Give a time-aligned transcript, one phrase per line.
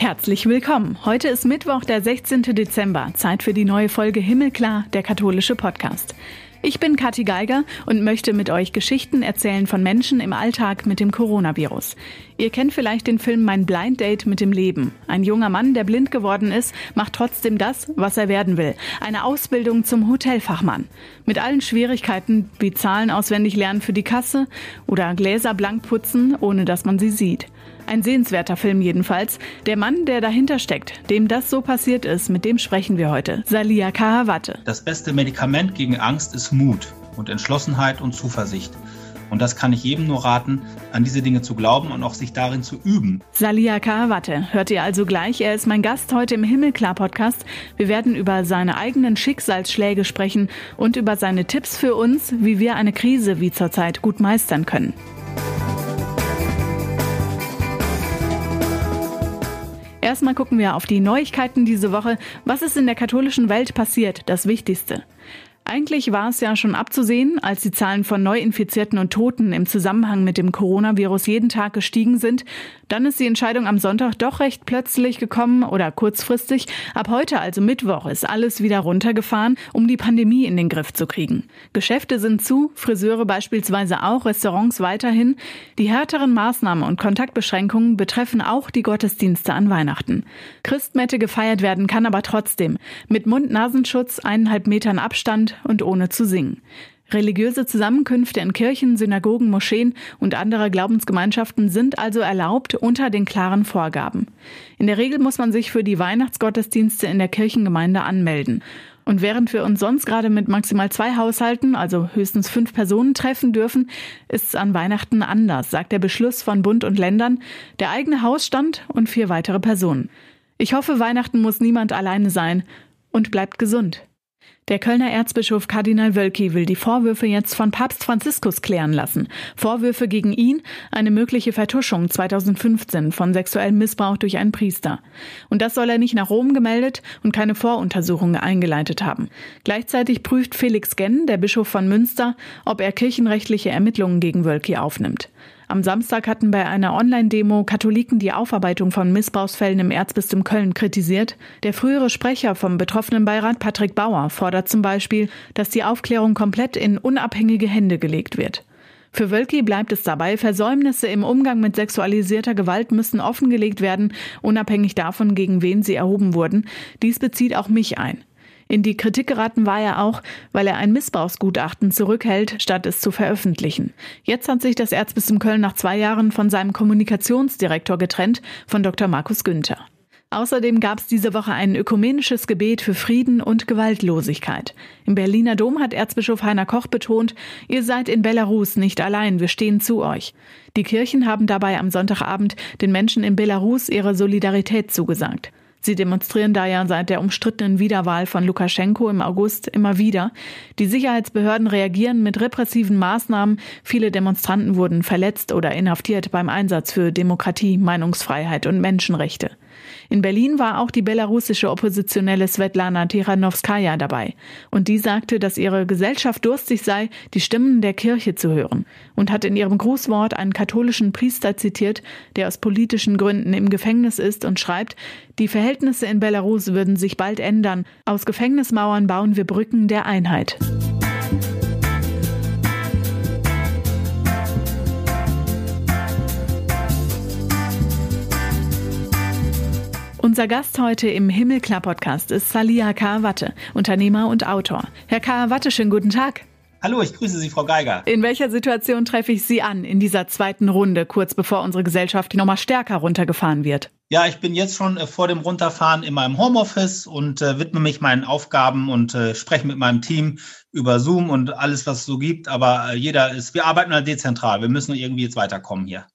[0.00, 0.96] Herzlich willkommen.
[1.04, 2.42] Heute ist Mittwoch, der 16.
[2.42, 3.10] Dezember.
[3.14, 6.14] Zeit für die neue Folge Himmelklar, der katholische Podcast.
[6.62, 11.00] Ich bin Kathi Geiger und möchte mit euch Geschichten erzählen von Menschen im Alltag mit
[11.00, 11.96] dem Coronavirus.
[12.36, 14.94] Ihr kennt vielleicht den Film Mein Blind Date mit dem Leben.
[15.08, 18.76] Ein junger Mann, der blind geworden ist, macht trotzdem das, was er werden will.
[19.00, 20.86] Eine Ausbildung zum Hotelfachmann.
[21.26, 24.46] Mit allen Schwierigkeiten wie Zahlen auswendig lernen für die Kasse
[24.86, 27.46] oder Gläser blank putzen, ohne dass man sie sieht.
[27.88, 29.38] Ein sehenswerter Film jedenfalls.
[29.64, 33.42] Der Mann, der dahinter steckt, dem das so passiert ist, mit dem sprechen wir heute.
[33.46, 34.58] Salia Kahawate.
[34.66, 38.76] Das beste Medikament gegen Angst ist Mut und Entschlossenheit und Zuversicht.
[39.30, 40.60] Und das kann ich jedem nur raten,
[40.92, 43.22] an diese Dinge zu glauben und auch sich darin zu üben.
[43.32, 45.40] Salia Kahawate hört ihr also gleich.
[45.40, 47.46] Er ist mein Gast heute im Himmelklar-Podcast.
[47.78, 52.76] Wir werden über seine eigenen Schicksalsschläge sprechen und über seine Tipps für uns, wie wir
[52.76, 54.92] eine Krise wie zurzeit gut meistern können.
[60.00, 62.18] Erstmal gucken wir auf die Neuigkeiten diese Woche.
[62.44, 64.22] Was ist in der katholischen Welt passiert?
[64.26, 65.04] Das Wichtigste.
[65.70, 70.24] Eigentlich war es ja schon abzusehen, als die Zahlen von Neuinfizierten und Toten im Zusammenhang
[70.24, 72.46] mit dem Coronavirus jeden Tag gestiegen sind.
[72.88, 76.68] Dann ist die Entscheidung am Sonntag doch recht plötzlich gekommen oder kurzfristig.
[76.94, 81.06] Ab heute, also Mittwoch, ist alles wieder runtergefahren, um die Pandemie in den Griff zu
[81.06, 81.44] kriegen.
[81.74, 85.36] Geschäfte sind zu, Friseure beispielsweise auch, Restaurants weiterhin.
[85.78, 90.24] Die härteren Maßnahmen und Kontaktbeschränkungen betreffen auch die Gottesdienste an Weihnachten.
[90.62, 92.78] Christmette gefeiert werden kann aber trotzdem.
[93.08, 96.62] Mit Mund-Nasenschutz, eineinhalb Metern Abstand und ohne zu singen.
[97.10, 103.64] Religiöse Zusammenkünfte in Kirchen, Synagogen, Moscheen und andere Glaubensgemeinschaften sind also erlaubt unter den klaren
[103.64, 104.26] Vorgaben.
[104.76, 108.62] In der Regel muss man sich für die Weihnachtsgottesdienste in der Kirchengemeinde anmelden.
[109.06, 113.54] Und während wir uns sonst gerade mit maximal zwei Haushalten, also höchstens fünf Personen treffen
[113.54, 113.88] dürfen,
[114.28, 117.38] ist es an Weihnachten anders, sagt der Beschluss von Bund und Ländern,
[117.80, 120.10] der eigene Hausstand und vier weitere Personen.
[120.58, 122.64] Ich hoffe, Weihnachten muss niemand alleine sein
[123.10, 124.02] und bleibt gesund.
[124.68, 129.28] Der Kölner Erzbischof Kardinal Wölki will die Vorwürfe jetzt von Papst Franziskus klären lassen.
[129.56, 135.00] Vorwürfe gegen ihn, eine mögliche Vertuschung 2015 von sexuellem Missbrauch durch einen Priester.
[135.48, 139.30] Und das soll er nicht nach Rom gemeldet und keine Voruntersuchungen eingeleitet haben.
[139.64, 142.36] Gleichzeitig prüft Felix Genn, der Bischof von Münster,
[142.66, 145.30] ob er kirchenrechtliche Ermittlungen gegen Wölki aufnimmt.
[145.70, 151.36] Am Samstag hatten bei einer Online-Demo Katholiken die Aufarbeitung von Missbrauchsfällen im Erzbistum Köln kritisiert.
[151.62, 156.74] Der frühere Sprecher vom betroffenen Beirat, Patrick Bauer, fordert zum Beispiel, dass die Aufklärung komplett
[156.74, 158.64] in unabhängige Hände gelegt wird.
[159.12, 164.94] Für Wölki bleibt es dabei, Versäumnisse im Umgang mit sexualisierter Gewalt müssen offengelegt werden, unabhängig
[164.94, 166.66] davon, gegen wen sie erhoben wurden.
[167.02, 168.24] Dies bezieht auch mich ein.
[168.68, 173.10] In die Kritik geraten war er auch, weil er ein Missbrauchsgutachten zurückhält, statt es zu
[173.10, 173.94] veröffentlichen.
[174.22, 179.08] Jetzt hat sich das Erzbistum Köln nach zwei Jahren von seinem Kommunikationsdirektor getrennt, von Dr.
[179.08, 179.78] Markus Günther.
[180.30, 184.74] Außerdem gab es diese Woche ein ökumenisches Gebet für Frieden und Gewaltlosigkeit.
[185.06, 187.34] Im Berliner Dom hat Erzbischof Heiner Koch betont,
[187.66, 190.34] ihr seid in Belarus nicht allein, wir stehen zu euch.
[190.76, 195.50] Die Kirchen haben dabei am Sonntagabend den Menschen in Belarus ihre Solidarität zugesagt.
[195.80, 200.32] Sie demonstrieren da ja seit der umstrittenen Wiederwahl von Lukaschenko im August immer wieder.
[200.78, 203.60] Die Sicherheitsbehörden reagieren mit repressiven Maßnahmen.
[203.84, 209.50] Viele Demonstranten wurden verletzt oder inhaftiert beim Einsatz für Demokratie, Meinungsfreiheit und Menschenrechte.
[210.08, 214.34] In Berlin war auch die belarussische Oppositionelle Svetlana Tiranowskaja dabei.
[214.70, 218.86] Und die sagte, dass ihre Gesellschaft durstig sei, die Stimmen der Kirche zu hören.
[219.14, 222.02] Und hat in ihrem Grußwort einen katholischen Priester zitiert,
[222.36, 224.96] der aus politischen Gründen im Gefängnis ist und schreibt,
[225.38, 227.84] die Verhältnisse in Belarus würden sich bald ändern.
[228.04, 230.58] Aus Gefängnismauern bauen wir Brücken der Einheit.
[240.20, 244.82] Unser Gast heute im Himmelklar-Podcast ist Salia Kawatte, Unternehmer und Autor.
[245.06, 246.42] Herr Kawatte, schönen guten Tag.
[246.82, 248.02] Hallo, ich grüße Sie, Frau Geiger.
[248.04, 252.34] In welcher Situation treffe ich Sie an in dieser zweiten Runde, kurz bevor unsere Gesellschaft
[252.34, 253.90] nochmal stärker runtergefahren wird?
[254.10, 257.78] Ja, ich bin jetzt schon äh, vor dem Runterfahren in meinem Homeoffice und äh, widme
[257.78, 260.38] mich meinen Aufgaben und äh, spreche mit meinem Team
[260.72, 262.48] über Zoom und alles, was es so gibt.
[262.48, 264.62] Aber äh, jeder ist, wir arbeiten halt dezentral.
[264.62, 266.06] Wir müssen irgendwie jetzt weiterkommen hier.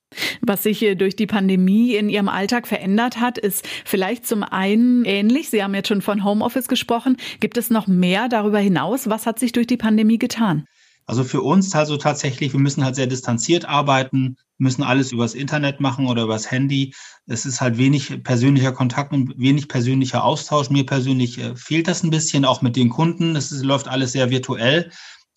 [0.41, 5.49] Was sich durch die Pandemie in Ihrem Alltag verändert hat, ist vielleicht zum einen ähnlich.
[5.49, 7.17] Sie haben jetzt schon von Homeoffice gesprochen.
[7.39, 9.09] Gibt es noch mehr darüber hinaus?
[9.09, 10.65] Was hat sich durch die Pandemie getan?
[11.05, 15.81] Also für uns also tatsächlich, wir müssen halt sehr distanziert arbeiten, müssen alles übers Internet
[15.81, 16.93] machen oder übers Handy.
[17.25, 20.69] Es ist halt wenig persönlicher Kontakt und wenig persönlicher Austausch.
[20.69, 23.35] Mir persönlich äh, fehlt das ein bisschen, auch mit den Kunden.
[23.35, 24.91] Es läuft alles sehr virtuell.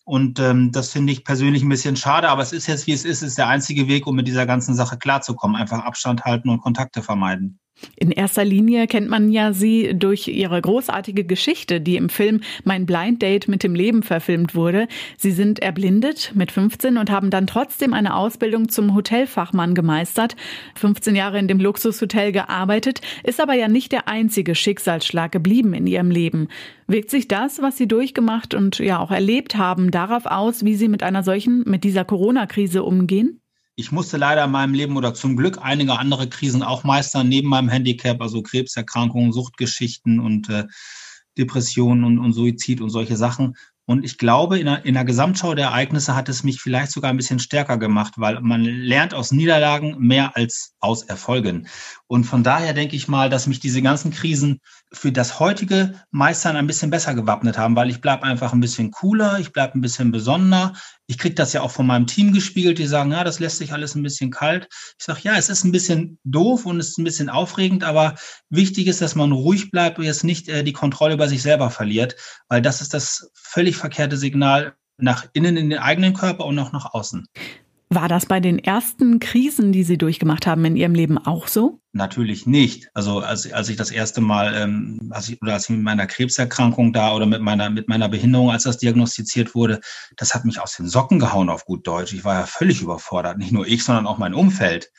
[0.06, 3.04] Und ähm, das finde ich persönlich ein bisschen schade, aber es ist jetzt, wie es
[3.04, 5.56] ist, ist der einzige Weg, um mit dieser ganzen Sache klarzukommen.
[5.56, 7.58] Einfach Abstand halten und Kontakte vermeiden.
[7.96, 12.86] In erster Linie kennt man ja sie durch ihre großartige Geschichte, die im Film Mein
[12.86, 14.88] Blind Date mit dem Leben verfilmt wurde.
[15.16, 20.36] Sie sind erblindet mit 15 und haben dann trotzdem eine Ausbildung zum Hotelfachmann gemeistert,
[20.76, 25.86] 15 Jahre in dem Luxushotel gearbeitet, ist aber ja nicht der einzige Schicksalsschlag geblieben in
[25.86, 26.48] ihrem Leben.
[26.86, 30.88] Wirkt sich das, was sie durchgemacht und ja auch erlebt haben, darauf aus, wie sie
[30.88, 33.40] mit einer solchen, mit dieser Corona-Krise umgehen?
[33.78, 37.48] Ich musste leider in meinem Leben oder zum Glück einige andere Krisen auch meistern, neben
[37.48, 40.64] meinem Handicap, also Krebserkrankungen, Suchtgeschichten und äh,
[41.36, 43.54] Depressionen und, und Suizid und solche Sachen.
[43.84, 47.10] Und ich glaube, in der, in der Gesamtschau der Ereignisse hat es mich vielleicht sogar
[47.10, 51.68] ein bisschen stärker gemacht, weil man lernt aus Niederlagen mehr als aus Erfolgen.
[52.08, 54.60] Und von daher denke ich mal, dass mich diese ganzen Krisen
[54.92, 58.92] für das heutige Meistern ein bisschen besser gewappnet haben, weil ich bleibe einfach ein bisschen
[58.92, 60.74] cooler, ich bleibe ein bisschen besonderer.
[61.08, 63.72] Ich kriege das ja auch von meinem Team gespiegelt, die sagen, ja, das lässt sich
[63.72, 64.68] alles ein bisschen kalt.
[64.98, 68.14] Ich sage, ja, es ist ein bisschen doof und es ist ein bisschen aufregend, aber
[68.50, 71.70] wichtig ist, dass man ruhig bleibt und jetzt nicht äh, die Kontrolle über sich selber
[71.70, 72.14] verliert,
[72.48, 76.72] weil das ist das völlig verkehrte Signal nach innen in den eigenen Körper und auch
[76.72, 77.26] nach außen.
[77.96, 81.80] War das bei den ersten Krisen, die Sie durchgemacht haben in Ihrem Leben auch so?
[81.94, 82.90] Natürlich nicht.
[82.92, 86.06] Also als, als ich das erste Mal, ähm, als ich, oder als ich mit meiner
[86.06, 89.80] Krebserkrankung da oder mit meiner, mit meiner Behinderung, als das diagnostiziert wurde,
[90.18, 92.12] das hat mich aus den Socken gehauen auf gut Deutsch.
[92.12, 93.38] Ich war ja völlig überfordert.
[93.38, 94.90] Nicht nur ich, sondern auch mein Umfeld.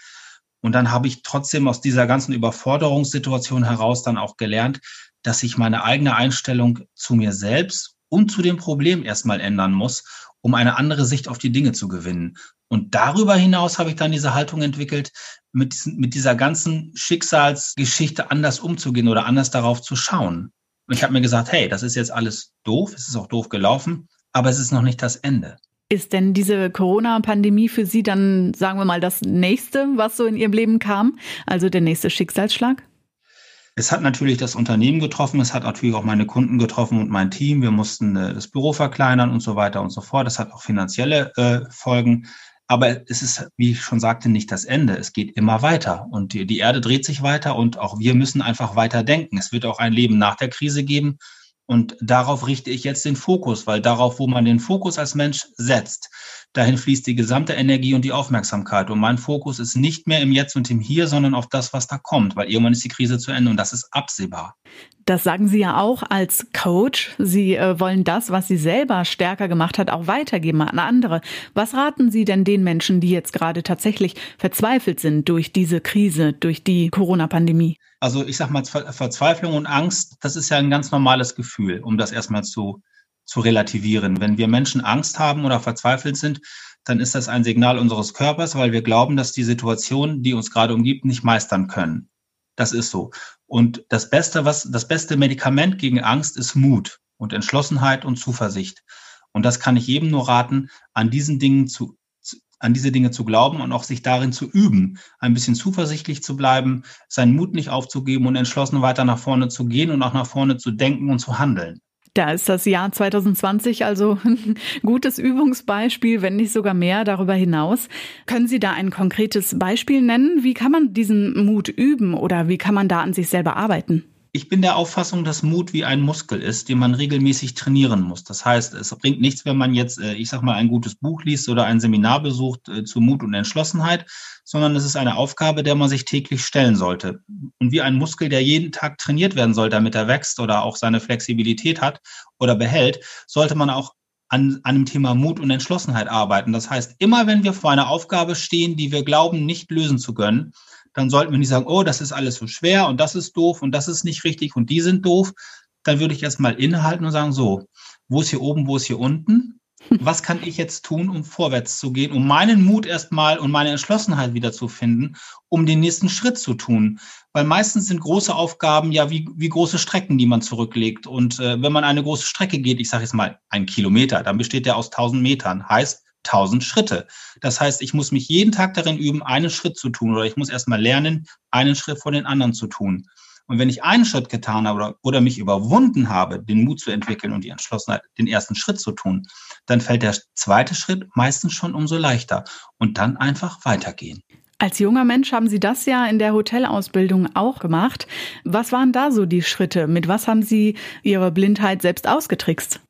[0.61, 4.79] Und dann habe ich trotzdem aus dieser ganzen Überforderungssituation heraus dann auch gelernt,
[5.21, 10.03] dass ich meine eigene Einstellung zu mir selbst und zu dem Problem erstmal ändern muss,
[10.41, 12.37] um eine andere Sicht auf die Dinge zu gewinnen.
[12.69, 15.11] Und darüber hinaus habe ich dann diese Haltung entwickelt,
[15.51, 20.51] mit, diesen, mit dieser ganzen Schicksalsgeschichte anders umzugehen oder anders darauf zu schauen.
[20.87, 23.49] Und ich habe mir gesagt, hey, das ist jetzt alles doof, es ist auch doof
[23.49, 25.57] gelaufen, aber es ist noch nicht das Ende.
[25.89, 30.35] Ist denn diese Corona-Pandemie für Sie dann, sagen wir mal, das nächste, was so in
[30.35, 31.17] Ihrem Leben kam?
[31.45, 32.83] Also der nächste Schicksalsschlag?
[33.79, 37.29] Es hat natürlich das Unternehmen getroffen, es hat natürlich auch meine Kunden getroffen und mein
[37.29, 37.61] Team.
[37.61, 40.25] Wir mussten äh, das Büro verkleinern und so weiter und so fort.
[40.25, 42.27] Das hat auch finanzielle äh, Folgen.
[42.65, 44.97] Aber es ist, wie ich schon sagte, nicht das Ende.
[44.97, 48.41] Es geht immer weiter und die, die Erde dreht sich weiter und auch wir müssen
[48.41, 49.37] einfach weiter denken.
[49.37, 51.19] Es wird auch ein Leben nach der Krise geben
[51.67, 55.45] und darauf richte ich jetzt den Fokus, weil darauf, wo man den Fokus als Mensch
[55.55, 56.09] setzt,
[56.57, 58.89] dahin fließt die gesamte Energie und die Aufmerksamkeit.
[58.89, 61.87] Und mein Fokus ist nicht mehr im Jetzt und im Hier, sondern auf das, was
[61.87, 64.55] da kommt, weil irgendwann ist die Krise zu Ende und das ist absehbar.
[65.05, 67.15] Das sagen Sie ja auch als Coach.
[67.17, 71.21] Sie äh, wollen das, was Sie selber stärker gemacht hat, auch weitergeben an andere.
[71.53, 76.33] Was raten Sie denn den Menschen, die jetzt gerade tatsächlich verzweifelt sind durch diese Krise,
[76.33, 77.77] durch die Corona-Pandemie?
[78.01, 81.97] Also ich sag mal, Verzweiflung und Angst, das ist ja ein ganz normales Gefühl, um
[81.97, 82.81] das erstmal zu,
[83.27, 84.19] zu relativieren.
[84.19, 86.41] Wenn wir Menschen Angst haben oder verzweifelt sind,
[86.85, 90.49] dann ist das ein Signal unseres Körpers, weil wir glauben, dass die Situation, die uns
[90.49, 92.09] gerade umgibt, nicht meistern können.
[92.55, 93.11] Das ist so.
[93.45, 98.83] Und das Beste, was, das beste Medikament gegen Angst ist Mut und Entschlossenheit und Zuversicht.
[99.33, 101.97] Und das kann ich jedem nur raten, an diesen Dingen zu,
[102.59, 106.35] an diese Dinge zu glauben und auch sich darin zu üben, ein bisschen zuversichtlich zu
[106.37, 110.25] bleiben, seinen Mut nicht aufzugeben und entschlossen weiter nach vorne zu gehen und auch nach
[110.25, 111.81] vorne zu denken und zu handeln.
[112.17, 117.89] Da ist das Jahr 2020 also ein gutes Übungsbeispiel, wenn nicht sogar mehr darüber hinaus.
[118.25, 120.39] Können Sie da ein konkretes Beispiel nennen?
[120.41, 124.03] Wie kann man diesen Mut üben oder wie kann man da an sich selber arbeiten?
[124.37, 128.23] Ich bin der Auffassung, dass Mut wie ein Muskel ist, den man regelmäßig trainieren muss.
[128.23, 131.23] Das heißt, es bringt nichts, wenn man jetzt, äh, ich sag mal, ein gutes Buch
[131.23, 134.05] liest oder ein Seminar besucht äh, zu Mut und Entschlossenheit,
[134.43, 137.23] sondern es ist eine Aufgabe, der man sich täglich stellen sollte.
[137.59, 140.75] Und wie ein Muskel, der jeden Tag trainiert werden soll, damit er wächst oder auch
[140.75, 141.99] seine Flexibilität hat
[142.37, 143.95] oder behält, sollte man auch
[144.29, 146.53] an, dem Thema Mut und Entschlossenheit arbeiten.
[146.53, 150.13] Das heißt, immer wenn wir vor einer Aufgabe stehen, die wir glauben, nicht lösen zu
[150.13, 150.53] können,
[150.97, 153.61] dann sollten wir nicht sagen, oh, das ist alles so schwer und das ist doof
[153.61, 155.31] und das ist nicht richtig und die sind doof.
[155.83, 157.67] Dann würde ich erstmal innehalten und sagen, so,
[158.07, 159.59] wo ist hier oben, wo ist hier unten?
[159.91, 163.69] Was kann ich jetzt tun, um vorwärts zu gehen, um meinen Mut erstmal und meine
[163.69, 165.17] Entschlossenheit wiederzufinden,
[165.49, 166.99] um den nächsten Schritt zu tun?
[167.31, 171.05] Weil meistens sind große Aufgaben ja wie, wie große Strecken, die man zurücklegt.
[171.05, 174.39] Und äh, wenn man eine große Strecke geht, ich sage jetzt mal ein Kilometer, dann
[174.39, 175.69] besteht der aus tausend Metern.
[175.69, 177.07] Heißt, 1000 Schritte.
[177.41, 180.37] Das heißt, ich muss mich jeden Tag darin üben, einen Schritt zu tun oder ich
[180.37, 183.07] muss erstmal lernen, einen Schritt vor den anderen zu tun.
[183.47, 186.91] Und wenn ich einen Schritt getan habe oder, oder mich überwunden habe, den Mut zu
[186.91, 189.25] entwickeln und die Entschlossenheit, den ersten Schritt zu tun,
[189.65, 192.43] dann fällt der zweite Schritt meistens schon umso leichter
[192.77, 194.21] und dann einfach weitergehen.
[194.59, 198.07] Als junger Mensch haben Sie das ja in der Hotelausbildung auch gemacht.
[198.43, 199.87] Was waren da so die Schritte?
[199.87, 202.81] Mit was haben Sie Ihre Blindheit selbst ausgetrickst?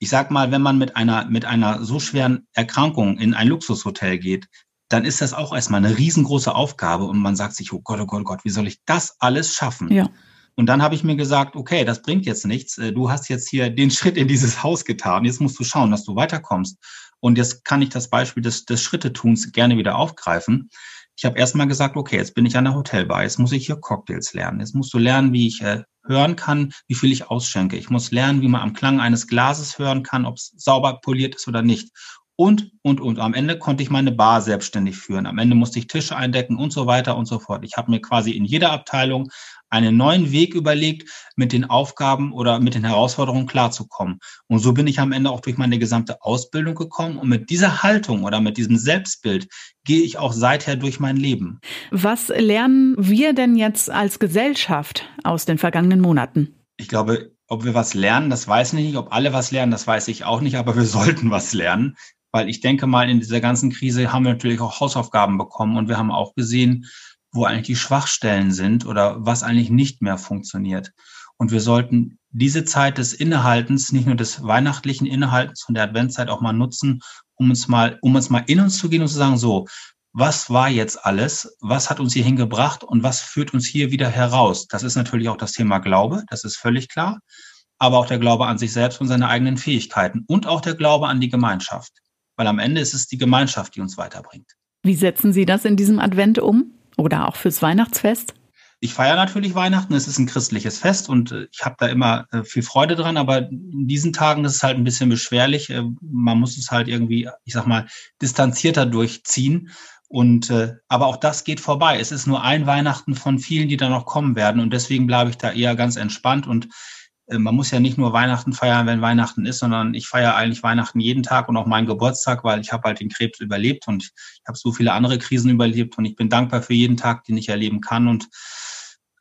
[0.00, 4.18] Ich sag mal, wenn man mit einer, mit einer so schweren Erkrankung in ein Luxushotel
[4.18, 4.48] geht,
[4.88, 8.06] dann ist das auch erstmal eine riesengroße Aufgabe und man sagt sich, oh Gott, oh
[8.06, 9.92] Gott, oh Gott, wie soll ich das alles schaffen?
[9.92, 10.08] Ja.
[10.54, 12.78] Und dann habe ich mir gesagt, okay, das bringt jetzt nichts.
[12.78, 15.24] Äh, du hast jetzt hier den Schritt in dieses Haus getan.
[15.24, 16.78] Jetzt musst du schauen, dass du weiterkommst.
[17.20, 20.70] Und jetzt kann ich das Beispiel des, des Schrittetuns gerne wieder aufgreifen.
[21.16, 23.76] Ich habe erstmal gesagt, okay, jetzt bin ich an der Hotelbar, jetzt muss ich hier
[23.76, 24.60] Cocktails lernen.
[24.60, 27.76] Jetzt musst du lernen, wie ich äh, hören kann, wie viel ich ausschenke.
[27.76, 31.34] Ich muss lernen, wie man am Klang eines Glases hören kann, ob es sauber poliert
[31.34, 31.90] ist oder nicht
[32.36, 33.18] und, und, und.
[33.18, 35.26] Am Ende konnte ich meine Bar selbstständig führen.
[35.26, 37.64] Am Ende musste ich Tische eindecken und so weiter und so fort.
[37.64, 39.30] Ich habe mir quasi in jeder Abteilung
[39.76, 44.18] einen neuen Weg überlegt, mit den Aufgaben oder mit den Herausforderungen klarzukommen.
[44.48, 47.18] Und so bin ich am Ende auch durch meine gesamte Ausbildung gekommen.
[47.18, 49.48] Und mit dieser Haltung oder mit diesem Selbstbild
[49.84, 51.60] gehe ich auch seither durch mein Leben.
[51.90, 56.54] Was lernen wir denn jetzt als Gesellschaft aus den vergangenen Monaten?
[56.78, 58.96] Ich glaube, ob wir was lernen, das weiß ich nicht.
[58.96, 60.56] Ob alle was lernen, das weiß ich auch nicht.
[60.56, 61.96] Aber wir sollten was lernen.
[62.32, 65.88] Weil ich denke mal, in dieser ganzen Krise haben wir natürlich auch Hausaufgaben bekommen und
[65.88, 66.86] wir haben auch gesehen,
[67.36, 70.92] wo eigentlich die Schwachstellen sind oder was eigentlich nicht mehr funktioniert.
[71.36, 76.28] Und wir sollten diese Zeit des Innehaltens, nicht nur des weihnachtlichen Innehaltens und der Adventszeit
[76.28, 77.00] auch mal nutzen,
[77.36, 79.66] um uns mal, um uns mal in uns zu gehen und zu sagen, so,
[80.12, 81.56] was war jetzt alles?
[81.60, 84.66] Was hat uns hier hingebracht und was führt uns hier wieder heraus?
[84.66, 87.20] Das ist natürlich auch das Thema Glaube, das ist völlig klar.
[87.78, 91.08] Aber auch der Glaube an sich selbst und seine eigenen Fähigkeiten und auch der Glaube
[91.08, 91.92] an die Gemeinschaft
[92.36, 94.52] weil am Ende ist es die Gemeinschaft, die uns weiterbringt.
[94.82, 98.34] Wie setzen Sie das in diesem Advent um oder auch fürs Weihnachtsfest?
[98.80, 102.26] Ich feiere natürlich Weihnachten, es ist ein christliches Fest und äh, ich habe da immer
[102.30, 105.70] äh, viel Freude dran, aber in diesen Tagen ist es halt ein bisschen beschwerlich.
[105.70, 107.86] Äh, man muss es halt irgendwie, ich sag mal,
[108.20, 109.70] distanzierter durchziehen.
[110.08, 110.52] Und
[110.86, 111.98] aber auch das geht vorbei.
[111.98, 114.60] Es ist nur ein Weihnachten von vielen, die da noch kommen werden.
[114.60, 116.68] Und deswegen bleibe ich da eher ganz entspannt und
[117.28, 121.00] man muss ja nicht nur Weihnachten feiern, wenn Weihnachten ist, sondern ich feiere eigentlich Weihnachten
[121.00, 124.42] jeden Tag und auch meinen Geburtstag, weil ich habe halt den Krebs überlebt und ich
[124.46, 127.48] habe so viele andere Krisen überlebt und ich bin dankbar für jeden Tag, den ich
[127.48, 128.28] erleben kann und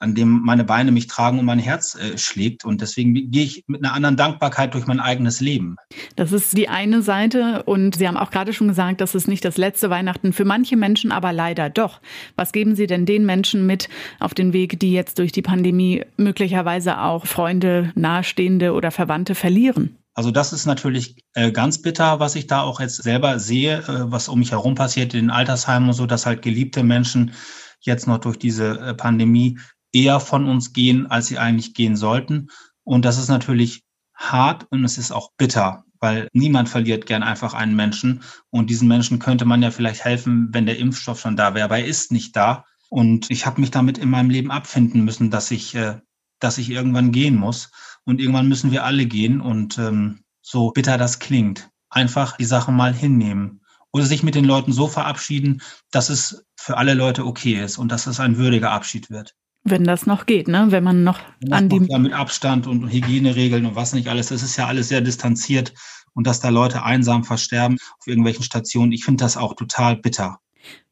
[0.05, 2.63] an dem meine Beine mich tragen und mein Herz äh, schlägt.
[2.63, 5.75] Und deswegen gehe ich mit einer anderen Dankbarkeit durch mein eigenes Leben.
[6.15, 7.63] Das ist die eine Seite.
[7.63, 10.31] Und Sie haben auch gerade schon gesagt, das ist nicht das letzte Weihnachten.
[10.31, 11.99] Für manche Menschen aber leider doch.
[12.35, 16.03] Was geben Sie denn den Menschen mit auf den Weg, die jetzt durch die Pandemie
[16.17, 19.97] möglicherweise auch Freunde, Nahestehende oder Verwandte verlieren?
[20.13, 24.11] Also das ist natürlich äh, ganz bitter, was ich da auch jetzt selber sehe, äh,
[24.11, 27.33] was um mich herum passiert in den Altersheimen und so, dass halt geliebte Menschen
[27.81, 29.59] jetzt noch durch diese äh, Pandemie
[29.95, 32.49] eher von uns gehen, als sie eigentlich gehen sollten.
[32.83, 33.83] Und das ist natürlich
[34.13, 38.21] hart und es ist auch bitter, weil niemand verliert gern einfach einen Menschen.
[38.49, 41.79] Und diesen Menschen könnte man ja vielleicht helfen, wenn der Impfstoff schon da wäre, aber
[41.79, 42.65] er ist nicht da.
[42.89, 45.99] Und ich habe mich damit in meinem Leben abfinden müssen, dass ich, äh,
[46.39, 47.71] dass ich irgendwann gehen muss.
[48.03, 49.39] Und irgendwann müssen wir alle gehen.
[49.39, 53.61] Und ähm, so bitter das klingt, einfach die Sache mal hinnehmen.
[53.91, 57.91] Oder sich mit den Leuten so verabschieden, dass es für alle Leute okay ist und
[57.93, 59.33] dass es ein würdiger Abschied wird.
[59.67, 60.67] Wenn das noch geht, ne?
[60.69, 61.19] Wenn man noch
[61.49, 61.81] an die.
[61.89, 64.27] Ja, mit Abstand und Hygieneregeln und was nicht alles.
[64.27, 65.73] Das ist ja alles sehr distanziert.
[66.13, 70.39] Und dass da Leute einsam versterben auf irgendwelchen Stationen, ich finde das auch total bitter.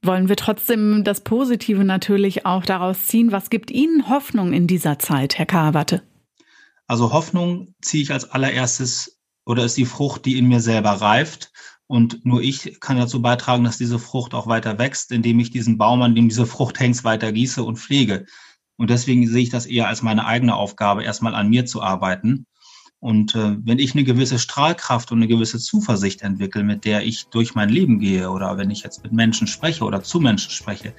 [0.02, 3.32] Wollen wir trotzdem das Positive natürlich auch daraus ziehen?
[3.32, 6.02] Was gibt Ihnen Hoffnung in dieser Zeit, Herr Karawatte?
[6.88, 11.52] Also Hoffnung ziehe ich als allererstes oder ist die Frucht, die in mir selber reift.
[11.88, 15.78] Und nur ich kann dazu beitragen, dass diese Frucht auch weiter wächst, indem ich diesen
[15.78, 18.26] Baum, an dem diese Frucht hängt, weiter gieße und pflege.
[18.78, 22.46] Und deswegen sehe ich das eher als meine eigene Aufgabe, erstmal an mir zu arbeiten.
[23.00, 27.26] Und äh, wenn ich eine gewisse Strahlkraft und eine gewisse Zuversicht entwickle, mit der ich
[27.28, 30.94] durch mein Leben gehe, oder wenn ich jetzt mit Menschen spreche oder zu Menschen spreche,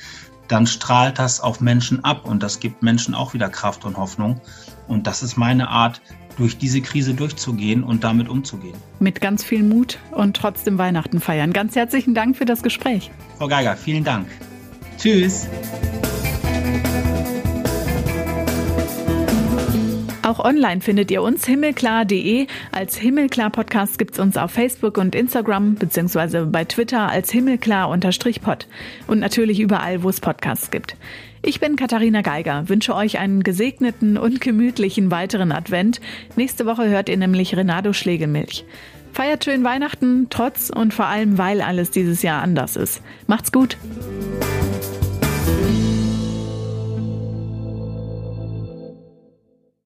[0.48, 4.40] dann strahlt das auf Menschen ab und das gibt Menschen auch wieder Kraft und Hoffnung.
[4.86, 6.02] Und das ist meine Art,
[6.36, 8.76] durch diese Krise durchzugehen und damit umzugehen.
[8.98, 11.52] Mit ganz viel Mut und trotzdem Weihnachten feiern.
[11.52, 13.10] Ganz herzlichen Dank für das Gespräch.
[13.38, 14.26] Frau Geiger, vielen Dank.
[14.98, 15.46] Tschüss.
[20.24, 22.46] Auch online findet ihr uns himmelklar.de.
[22.72, 28.66] Als Himmelklar Podcast gibt's uns auf Facebook und Instagram beziehungsweise bei Twitter als himmelklar-pod
[29.06, 30.96] und natürlich überall, wo es Podcasts gibt.
[31.42, 36.00] Ich bin Katharina Geiger, wünsche euch einen gesegneten und gemütlichen weiteren Advent.
[36.36, 38.64] Nächste Woche hört ihr nämlich Renato Schlegelmilch.
[39.12, 43.02] Feiert schön Weihnachten, trotz und vor allem weil alles dieses Jahr anders ist.
[43.26, 43.76] Macht's gut!